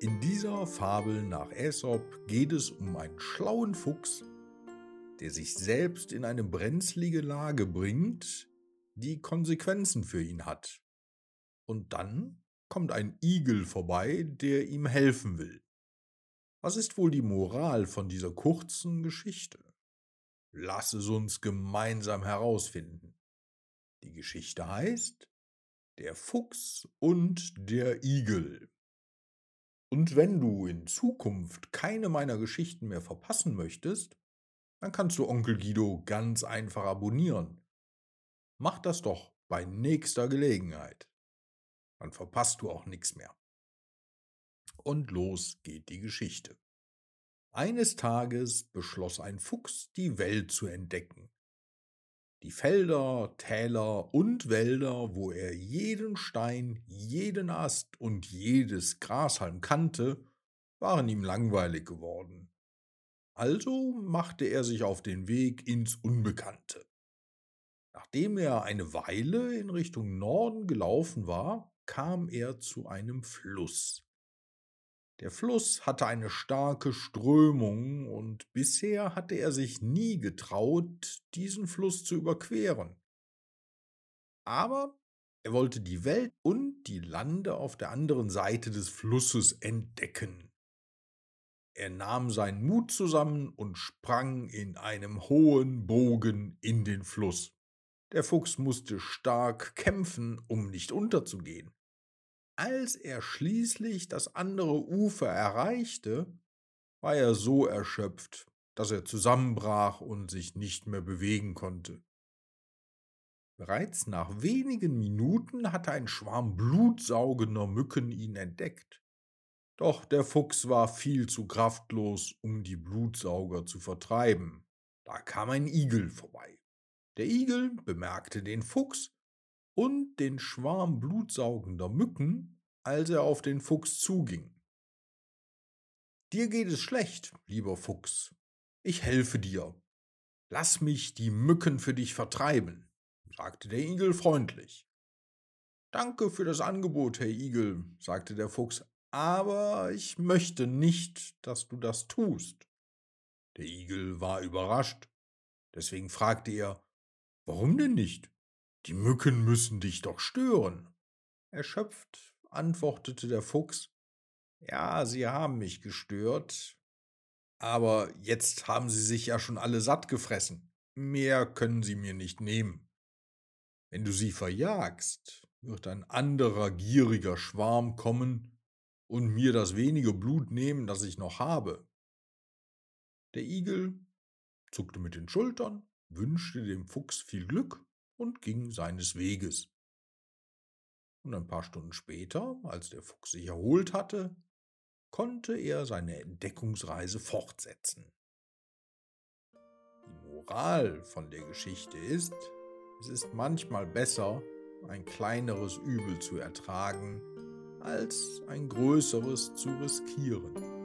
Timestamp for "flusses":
88.88-89.52